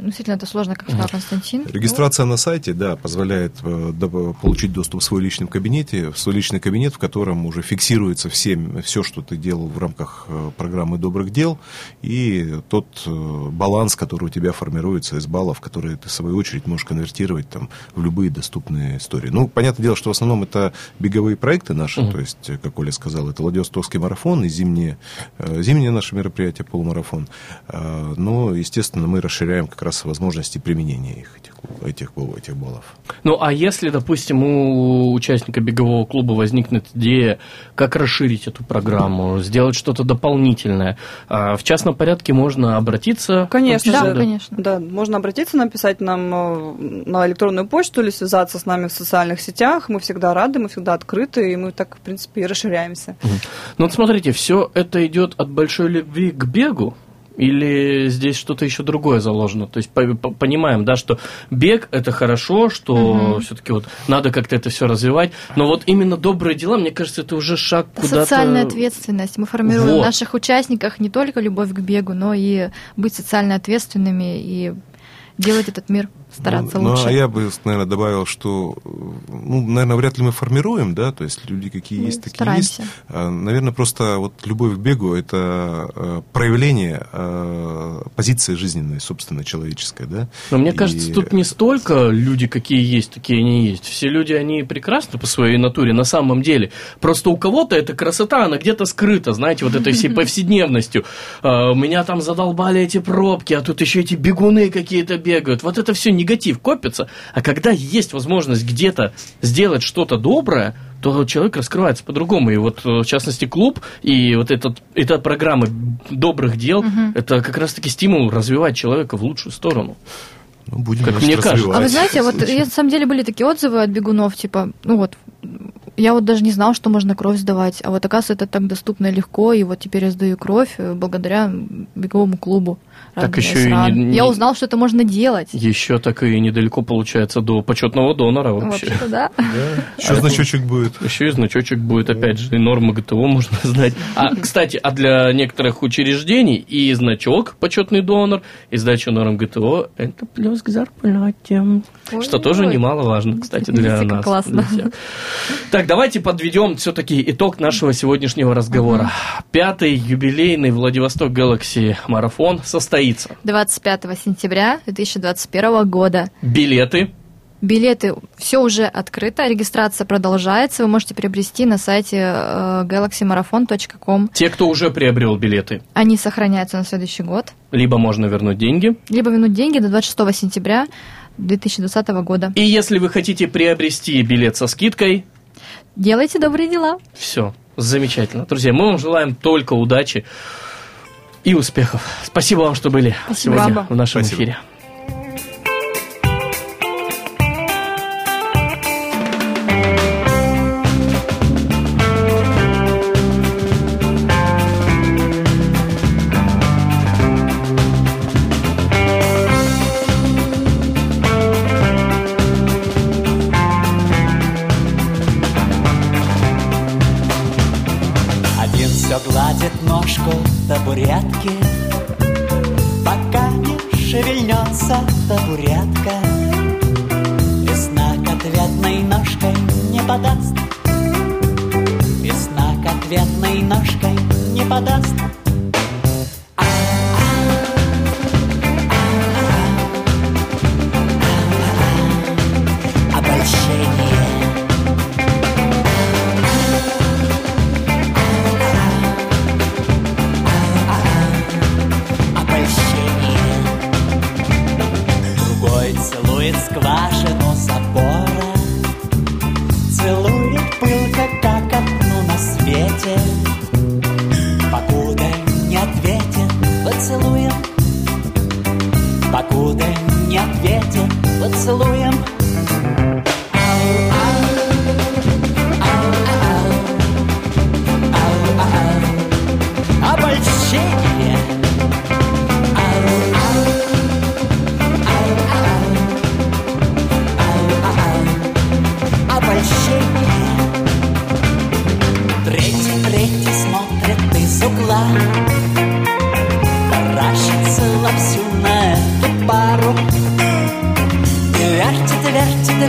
[0.00, 1.66] Ну, действительно, это сложно, как сказал Константин.
[1.66, 3.92] Регистрация на сайте, да, позволяет э,
[4.40, 8.58] получить доступ в свой личный кабинете, в свой личный кабинет, в котором уже фиксируется все,
[8.82, 11.58] все, что ты делал в рамках э, программы добрых дел,
[12.00, 13.10] и тот э,
[13.50, 17.68] баланс, который у тебя формируется из баллов, которые ты, в свою очередь, можешь конвертировать там,
[17.94, 19.28] в любые доступные истории.
[19.28, 23.28] Ну, понятное дело, что в основном это беговые проекты наши, то есть, как Оля сказал,
[23.28, 24.96] это Владивостокский марафон и зимнее,
[25.38, 27.28] зимнее наше мероприятие, полумарафон.
[27.68, 31.52] Но, естественно, мы расширяем как раз раз возможности применения их, этих,
[31.84, 32.84] этих, этих баллов.
[33.24, 37.38] Ну, а если, допустим, у участника бегового клуба возникнет идея,
[37.74, 40.96] как расширить эту программу, сделать что-то дополнительное,
[41.28, 43.48] а в частном порядке можно обратиться?
[43.50, 44.56] Конечно, да, конечно.
[44.56, 49.40] Да, можно обратиться, написать нам э, на электронную почту или связаться с нами в социальных
[49.40, 49.88] сетях.
[49.88, 53.16] Мы всегда рады, мы всегда открыты, и мы так, в принципе, и расширяемся.
[53.78, 56.94] Ну, вот смотрите, все это идет от большой любви к бегу,
[57.40, 59.66] или здесь что-то еще другое заложено?
[59.66, 61.18] То есть понимаем, да, что
[61.50, 63.40] бег это хорошо, что угу.
[63.40, 67.36] все-таки вот надо как-то это все развивать, но вот именно добрые дела, мне кажется, это
[67.36, 68.22] уже шаг куда-то.
[68.22, 69.38] Социальная ответственность.
[69.38, 70.02] Мы формируем вот.
[70.02, 74.74] в наших участниках не только любовь к бегу, но и быть социально ответственными и
[75.38, 77.02] делать этот мир стараться ну, лучше.
[77.04, 81.24] Ну, а я бы, наверное, добавил, что, ну, наверное, вряд ли мы формируем, да, то
[81.24, 82.82] есть люди какие мы есть, такие стараемся.
[82.82, 82.94] есть.
[83.08, 90.06] А, наверное, просто вот любовь к бегу– это а, проявление а, позиции жизненной, собственно, человеческой,
[90.06, 90.28] да.
[90.50, 90.74] Но мне И...
[90.74, 93.84] кажется, тут не столько люди, какие есть, такие они есть.
[93.84, 96.70] Все люди, они прекрасны по своей натуре на самом деле.
[97.00, 101.04] Просто у кого-то эта красота, она где-то скрыта, знаете, вот этой всей повседневностью.
[101.42, 105.62] Меня там задолбали эти пробки, а тут еще эти бегуны какие-то бегают.
[105.62, 111.56] Вот это все негатив копится, а когда есть возможность где-то сделать что-то доброе, то человек
[111.56, 112.50] раскрывается по-другому.
[112.50, 115.66] И вот, э, в частности, клуб и вот этот, эта программа
[116.10, 117.12] добрых дел, угу.
[117.14, 119.96] это как раз-таки стимул развивать человека в лучшую сторону.
[120.66, 121.72] Ну, будем как мне кажется.
[121.74, 124.98] А вы знаете, вот я, на самом деле были такие отзывы от бегунов, типа, ну
[124.98, 125.16] вот,
[125.96, 129.08] я вот даже не знал, что можно кровь сдавать, а вот оказывается это так доступно
[129.08, 131.50] и легко, и вот теперь я сдаю кровь э, благодаря
[131.94, 132.78] беговому клубу.
[133.14, 135.48] Так еще и не, Я узнал, что это можно делать.
[135.52, 138.86] Еще так и недалеко получается до почетного донора вообще.
[138.86, 139.30] вообще да.
[139.98, 141.00] Еще значочек будет.
[141.02, 143.94] Еще и значочек будет, опять же, и нормы ГТО можно знать.
[144.14, 150.26] А, кстати, а для некоторых учреждений и значок почетный донор, и сдача норм ГТО– это
[150.26, 151.82] плюс к зарплате.
[152.22, 154.24] Что тоже немаловажно, кстати, для нас.
[154.24, 154.64] Классно.
[155.70, 159.10] Так, давайте подведем все-таки итог нашего сегодняшнего разговора.
[159.50, 163.36] Пятый юбилейный Владивосток Galaxy марафон состоится состоится?
[163.44, 166.30] 25 сентября 2021 года.
[166.42, 167.10] Билеты?
[167.62, 170.82] Билеты все уже открыто, регистрация продолжается.
[170.82, 174.30] Вы можете приобрести на сайте э, galaxymarathon.com.
[174.32, 175.82] Те, кто уже приобрел билеты?
[175.92, 177.52] Они сохраняются на следующий год.
[177.70, 178.96] Либо можно вернуть деньги?
[179.10, 180.86] Либо вернуть деньги до 26 сентября
[181.36, 182.50] 2020 года.
[182.54, 185.26] И если вы хотите приобрести билет со скидкой?
[185.96, 186.96] Делайте добрые дела.
[187.12, 188.46] Все, замечательно.
[188.46, 190.24] Друзья, мы вам желаем только удачи
[191.44, 192.02] и успехов.
[192.24, 193.56] Спасибо вам, что были Спасибо.
[193.56, 194.42] сегодня в нашем Спасибо.
[194.42, 194.58] эфире.
[221.30, 221.50] Табуретке
[223.04, 226.14] Пока не шевельнется табуретка
[227.62, 229.54] Весна к ответной ножкой
[229.90, 230.54] не подаст.
[232.22, 234.16] Весна к ответной ножкой
[234.52, 235.14] не подаст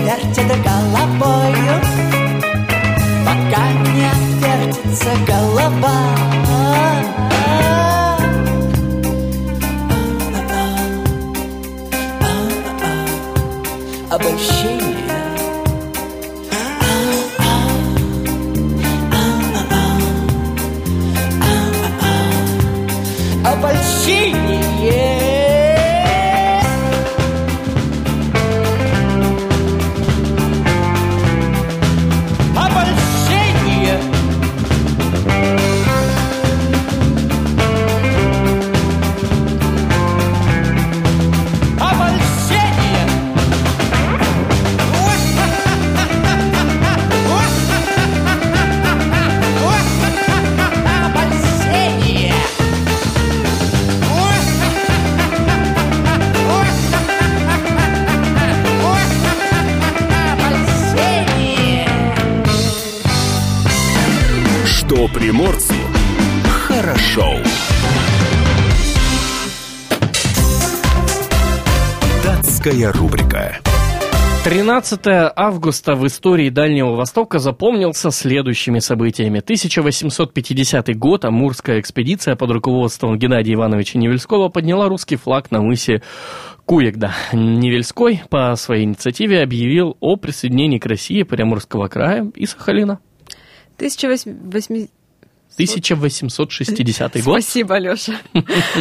[0.01, 1.75] вертит, головою
[3.25, 6.01] Пока не отвертится голова
[14.09, 14.91] Обольщение
[23.45, 24.40] обольщение.
[72.81, 73.59] Датская рубрика.
[74.43, 74.99] 13
[75.35, 79.39] августа в истории Дальнего Востока запомнился следующими событиями.
[79.39, 86.01] 1850 год Амурская экспедиция под руководством Геннадия Ивановича Невельского подняла русский флаг на мысе
[86.65, 87.13] Куегда.
[87.33, 92.99] Невельской по своей инициативе объявил о присоединении к России Приморского края и Сахалина.
[93.75, 94.89] 1800
[95.53, 97.23] 1860 год.
[97.23, 98.13] Спасибо, Алёша.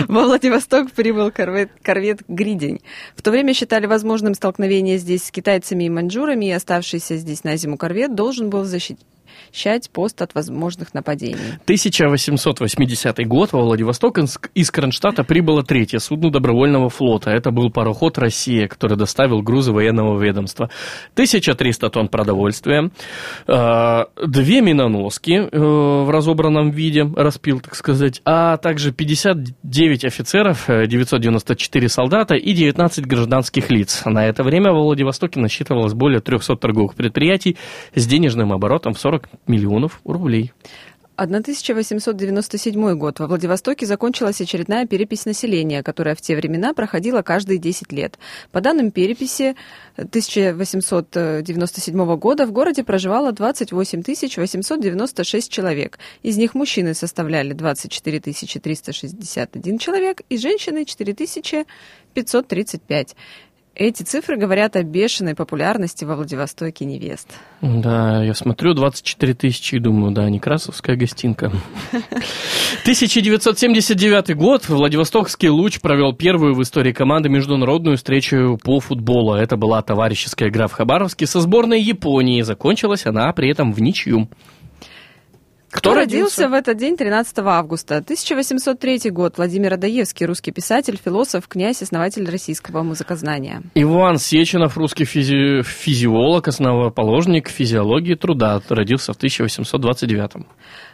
[0.08, 2.80] Во Владивосток прибыл корвет, корвет «Гридень».
[3.16, 7.56] В то время считали возможным столкновение здесь с китайцами и маньчжурами, и оставшийся здесь на
[7.56, 9.06] зиму корвет должен был защитить
[9.92, 11.36] пост от возможных нападений.
[11.64, 14.18] 1880 год во Владивосток
[14.54, 17.30] из- Кронштадта прибыло третье судно добровольного флота.
[17.30, 20.70] Это был пароход «Россия», который доставил грузы военного ведомства.
[21.14, 22.90] 1300 тонн продовольствия,
[23.46, 30.86] э, две миноноски э, в разобранном виде, распил, так сказать, а также 59 офицеров, э,
[30.86, 34.02] 994 солдата и 19 гражданских лиц.
[34.04, 37.56] На это время во Владивостоке насчитывалось более 300 торговых предприятий
[37.94, 40.52] с денежным оборотом в 40 миллионов рублей.
[41.24, 43.18] 1897 год.
[43.18, 48.18] Во Владивостоке закончилась очередная перепись населения, которая в те времена проходила каждые 10 лет.
[48.52, 49.54] По данным переписи
[49.96, 54.02] 1897 года в городе проживало 28
[54.36, 55.98] 896 человек.
[56.22, 61.66] Из них мужчины составляли 24 361 человек и женщины 4
[62.14, 63.16] 535.
[63.80, 67.28] Эти цифры говорят о бешеной популярности во Владивостоке невест.
[67.62, 71.46] Да, я смотрю, 24 тысячи и думаю, да, Некрасовская гостинка.
[72.82, 74.68] 1979 год.
[74.68, 79.32] Владивостокский «Луч» провел первую в истории команды международную встречу по футболу.
[79.32, 82.42] Это была товарищеская игра в Хабаровске со сборной Японии.
[82.42, 84.28] Закончилась она при этом в ничью.
[85.70, 87.98] Кто родился в этот день, 13 августа?
[87.98, 89.36] 1803 год.
[89.36, 93.62] Владимир Адаевский, русский писатель, философ, князь, основатель российского музыкознания.
[93.74, 100.44] Иван Сеченов, русский физи- физиолог, основоположник физиологии труда, родился в 1829.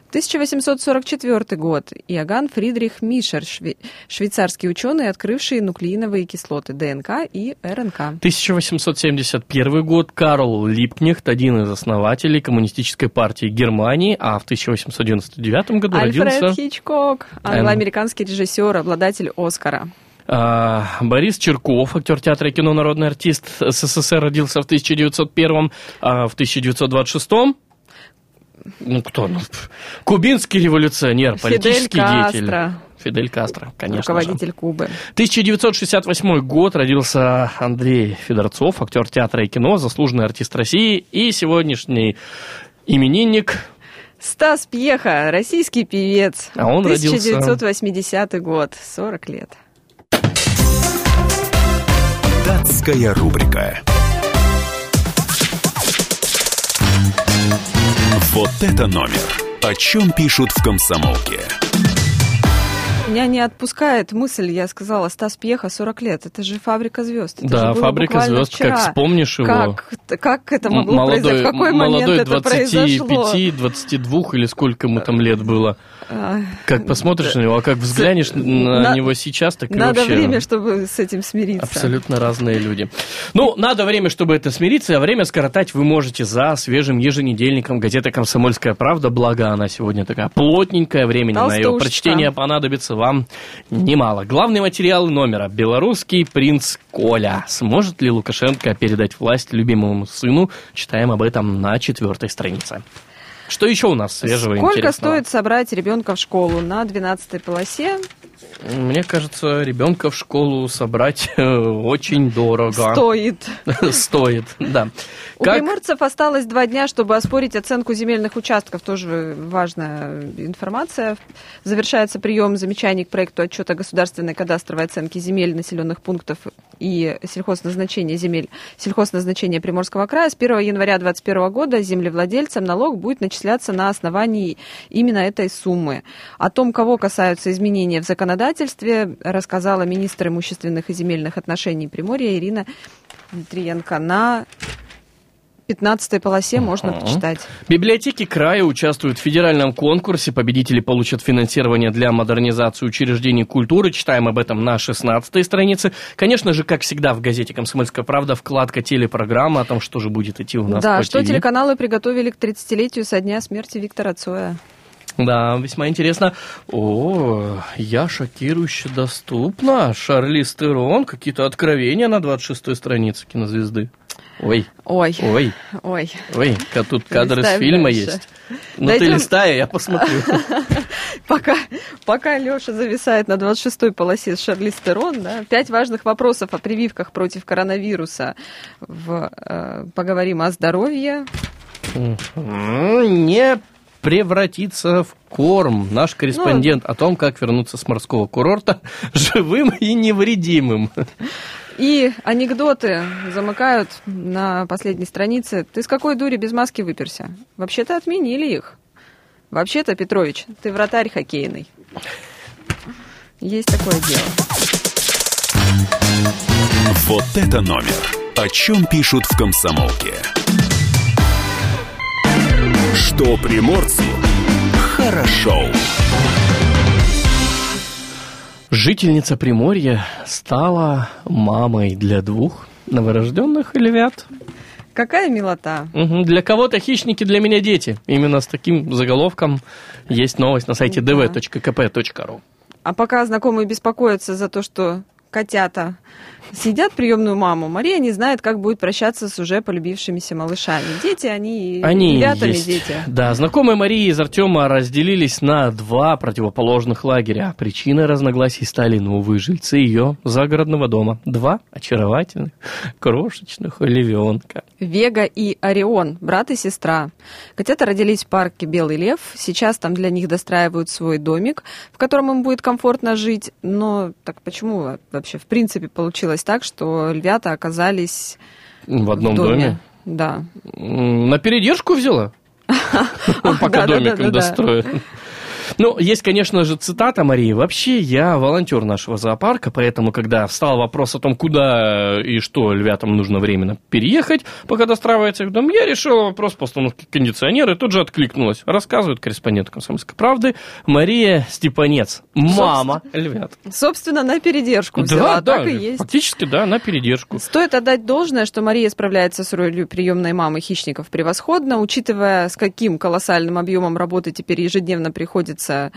[0.09, 1.93] 1844 год.
[2.09, 3.77] Иоганн Фридрих Мишер, шве-
[4.09, 8.01] швейцарский ученый, открывший нуклеиновые кислоты ДНК и РНК.
[8.19, 10.13] 1871 год.
[10.13, 16.55] Карл Липкнехт, один из основателей коммунистической партии Германии, а в 1899 году Альфред родился...
[16.55, 19.89] Хичкок, англо-американский режиссер, обладатель Оскара.
[20.29, 26.35] А, Борис Черков, актер театра и кино, народный артист СССР, родился в 1901, а в
[26.35, 27.31] 1926
[28.81, 29.29] ну кто?
[29.29, 29.41] Ну,
[30.05, 32.41] кубинский революционер, политический Фидель деятель.
[32.51, 34.09] Кастро, Фидель Кастро, конечно же.
[34.21, 34.89] руководитель Кубы.
[35.13, 42.17] 1968 год родился Андрей Федорцов, актер театра и кино, заслуженный артист России и сегодняшний
[42.87, 43.59] именинник.
[44.19, 46.51] Стас Пьеха, российский певец.
[46.57, 49.51] А он родился- 1980 год, 40 лет.
[52.47, 53.81] Датская рубрика.
[58.37, 59.43] Вот это номер.
[59.63, 61.41] О чем пишут в комсомолке.
[63.09, 66.27] Меня не отпускает мысль, я сказала, Стас Пьеха 40 лет.
[66.27, 67.39] Это же фабрика звезд.
[67.39, 68.71] Это Да, фабрика звезд, вчера.
[68.71, 69.47] как вспомнишь его.
[70.09, 71.39] Как, как это могло М- произойти?
[71.39, 73.07] В какой момент молодой это произошло?
[73.07, 75.77] 25, 22 или сколько ему там лет было.
[76.67, 78.43] Как посмотришь на него, а как взглянешь на
[78.81, 80.17] На- него сейчас, так и Надо вообще...
[80.17, 81.65] время, чтобы с этим смириться.
[81.65, 82.91] Абсолютно разные люди.
[83.35, 88.11] Ну, надо время, чтобы это смириться, а время скоротать вы можете за свежим еженедельником газеты
[88.11, 89.11] «Комсомольская правда».
[89.11, 93.27] Благо, она сегодня такая плотненькая, времени на ее прочтение понадобится вам
[93.71, 94.25] немало.
[94.25, 97.45] Главный материал номера «Белорусский принц Коля».
[97.49, 100.51] Сможет ли Лукашенко передать власть любимому сыну?
[100.75, 102.83] Читаем об этом на четвертой странице.
[103.49, 105.13] Что еще у нас свежего Сколько интересного?
[105.13, 107.99] стоит собрать ребенка в школу на 12 полосе?
[108.75, 112.93] Мне кажется, ребенка в школу собрать э, очень дорого.
[112.95, 113.47] Стоит.
[113.93, 114.89] Стоит, да.
[115.39, 118.81] У Как- приморцев осталось два дня, чтобы оспорить оценку земельных участков.
[118.83, 121.17] Тоже важная информация.
[121.65, 126.39] Завершается прием замечаний к проекту отчета государственной кадастровой оценки земель населенных пунктов
[126.79, 130.31] и сельхозназначения земель сельхозназначения Приморского края.
[130.31, 134.57] С 1 января 2021 года землевладельцам налог будет начисляться на основании
[134.89, 136.03] именно этой суммы.
[136.39, 142.67] О том, кого касаются изменения в законодательстве, рассказала министр имущественных и земельных отношений Приморья Ирина
[143.33, 144.47] Дмитриенко на
[145.67, 147.01] 15 полосе можно Ага.
[147.01, 147.39] почитать.
[147.69, 150.33] Библиотеки края участвуют в федеральном конкурсе.
[150.33, 153.91] Победители получат финансирование для модернизации учреждений культуры.
[153.91, 155.93] Читаем об этом на 16 странице.
[156.15, 160.41] Конечно же, как всегда в газете «Комсомольская правда» вкладка телепрограмма о том, что же будет
[160.41, 161.27] идти у нас да, по что ТВ.
[161.29, 164.57] телеканалы приготовили к 30-летию со дня смерти Виктора Цоя.
[165.19, 166.35] Да, весьма интересно.
[166.71, 169.95] О, я шокирующе доступна.
[169.95, 173.89] Шарли Стерон, какие-то откровения на 26 странице кинозвезды.
[174.41, 176.13] Ой, Ой, ой, ой.
[176.35, 176.57] ой,
[176.91, 178.01] тут кадр из Листаем фильма дальше.
[178.01, 178.29] есть.
[178.77, 180.21] Ну Дайте ты нам- листай, я посмотрю.
[181.27, 181.57] Пока,
[182.05, 187.11] пока Леша зависает на 26-й полосе с Шарли Стерон, да, пять важных вопросов о прививках
[187.13, 188.37] против коронавируса.
[188.81, 191.25] В, э, поговорим о здоровье.
[192.37, 193.59] Не
[194.03, 195.89] превратиться в корм.
[195.91, 198.81] Наш корреспондент о том, как вернуться с морского курорта
[199.15, 200.91] живым и невредимым.
[201.79, 203.03] И анекдоты
[203.33, 205.67] замыкают на последней странице.
[205.71, 207.31] Ты с какой дури без маски выперся?
[207.57, 208.75] Вообще-то отменили их.
[209.51, 211.69] Вообще-то, Петрович, ты вратарь хоккейный.
[213.41, 214.23] Есть такое дело.
[217.07, 218.17] Вот это номер.
[218.37, 220.15] О чем пишут в комсомолке.
[222.95, 224.03] Что приморцу
[224.97, 225.71] хорошо.
[228.79, 234.27] Жительница Приморья стала мамой для двух новорожденных львят.
[234.93, 235.89] Какая милота.
[235.95, 237.97] Для кого-то хищники, для меня дети.
[238.07, 239.61] Именно с таким заголовком
[240.11, 241.15] есть новость на сайте Да.
[241.15, 242.43] dv.kp.ru.
[242.83, 245.97] А пока знакомые беспокоятся за то, что котята
[246.53, 250.85] съедят приемную маму, Мария не знает, как будет прощаться с уже полюбившимися малышами.
[251.03, 252.67] Дети, они, Они ребятами есть.
[252.67, 252.95] дети.
[253.07, 257.55] Да, знакомые Марии из Артема разделились на два противоположных лагеря.
[257.59, 261.19] Причиной разногласий стали новые жильцы ее загородного дома.
[261.25, 262.53] Два очаровательных,
[262.99, 264.65] крошечных львенка.
[264.81, 267.11] Вега и Орион, брат и сестра.
[267.55, 269.21] Котята родились в парке Белый Лев.
[269.35, 273.53] Сейчас там для них достраивают свой домик, в котором им будет комфортно жить.
[273.63, 278.39] Но так почему вообще в принципе получилось так, что львята оказались
[278.87, 279.51] В одном в доме.
[279.51, 279.77] доме?
[280.05, 280.45] Да.
[280.77, 282.33] На передержку взяла?
[283.61, 284.87] Пока домик им достроят.
[285.79, 287.53] Ну, есть, конечно же, цитата Марии.
[287.53, 293.17] Вообще, я волонтер нашего зоопарка, поэтому, когда встал вопрос о том, куда и что львятам
[293.17, 298.01] нужно временно переехать, пока достраивается их дом, я решил вопрос постановки кондиционера и тут же
[298.01, 298.63] откликнулась.
[298.67, 300.55] Рассказывает корреспондент «Комсомольской правды»
[300.87, 303.53] Мария Степанец, мама львят.
[303.71, 305.41] Собственно, на передержку взяла.
[305.41, 305.99] Да, так да, и есть.
[305.99, 307.39] фактически, да, на передержку.
[307.39, 312.99] Стоит отдать должное, что Мария справляется с ролью приемной мамы хищников превосходно, учитывая, с каким
[312.99, 315.91] колоссальным объемом работы теперь ежедневно приходится э,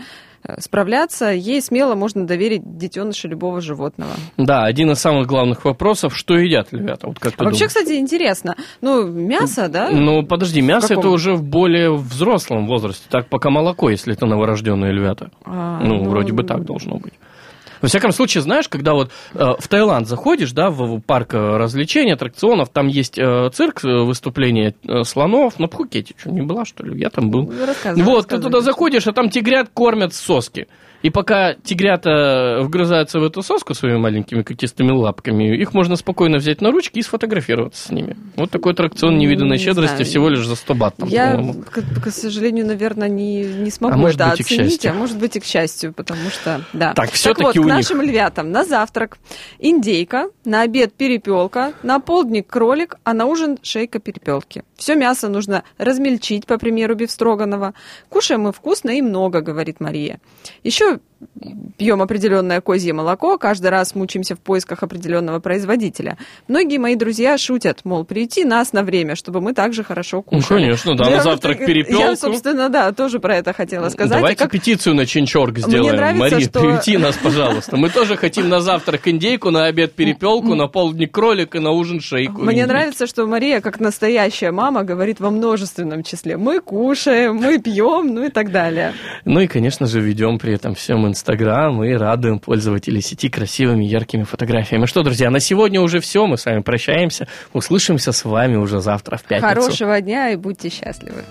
[0.58, 4.12] справляться, ей смело можно доверить детеныша любого животного.
[4.36, 7.68] Да, один из самых главных вопросов, что едят львята, вот как А вообще, думаешь?
[7.68, 8.56] кстати, интересно.
[8.80, 9.90] Ну, мясо, да?
[9.90, 11.00] Ну, подожди, мясо каком?
[11.00, 13.04] это уже в более взрослом возрасте.
[13.10, 15.30] Так пока молоко, если это новорожденные львята.
[15.44, 17.14] А, ну, вроде бы так должно быть.
[17.80, 22.12] Во всяком случае, знаешь, когда вот э, в Таиланд заходишь, да, в, парк э, развлечений,
[22.12, 25.58] аттракционов, там есть э, цирк, э, выступление э, слонов.
[25.58, 26.98] На Пхукете что, не была, что ли?
[27.00, 27.52] Я там был.
[27.96, 30.68] Ну, вот, ты туда заходишь, а там тигрят кормят соски.
[31.02, 36.60] И пока тигрята вгрызаются в эту соску своими маленькими когтистыми лапками, их можно спокойно взять
[36.60, 38.16] на ручки и сфотографироваться с ними.
[38.36, 40.04] Вот такой аттракцион невиданной Не щедрости знаю.
[40.04, 40.96] всего лишь за 100 бат.
[40.96, 41.62] там, Я, по-моему.
[41.62, 44.90] к, к сожалению, наверное, не, не смогу А может это быть, оценить, счастью.
[44.90, 46.92] а может быть и к счастью, потому что, да.
[46.94, 47.74] Так, всё-таки вот, у к них.
[47.74, 49.18] нашим львятам на завтрак
[49.58, 54.64] индейка, на обед перепелка, на полдник кролик, а на ужин шейка перепелки.
[54.76, 57.74] Все мясо нужно размельчить, по примеру Бифстроганова.
[58.08, 60.20] Кушаем мы вкусно и много, говорит Мария.
[60.64, 61.09] Еще of
[61.76, 66.18] пьем определенное козье молоко, каждый раз мучаемся в поисках определенного производителя.
[66.48, 70.60] Многие мои друзья шутят, мол, прийти нас на время, чтобы мы также хорошо Ну, кушали.
[70.62, 72.02] конечно, да, Я на завтрак так- перепелку.
[72.02, 74.18] Я, собственно, да, тоже про это хотела сказать.
[74.18, 75.96] Давайте как- петицию на Чинчорг сделаем.
[75.96, 77.76] нравится, Мария, что- привети нас, пожалуйста.
[77.76, 82.00] Мы тоже хотим на завтрак индейку, на обед перепелку, на полдник кролик и на ужин
[82.00, 82.42] шейку.
[82.42, 86.36] Мне нравится, что Мария, как настоящая мама, говорит во множественном числе.
[86.36, 88.92] Мы кушаем, мы пьем, ну и так далее.
[89.24, 94.22] Ну и, конечно же, ведем при этом всем Инстаграм и радуем пользователей сети красивыми, яркими
[94.22, 94.86] фотографиями.
[94.86, 96.26] Что, друзья, на сегодня уже все.
[96.26, 97.28] Мы с вами прощаемся.
[97.52, 99.54] Услышимся с вами уже завтра в пятницу.
[99.54, 101.24] Хорошего дня и будьте счастливы.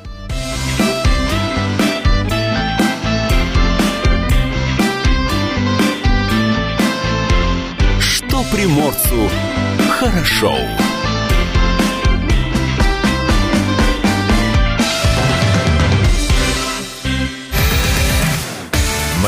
[7.99, 9.29] Что приморцу
[9.99, 10.55] хорошо.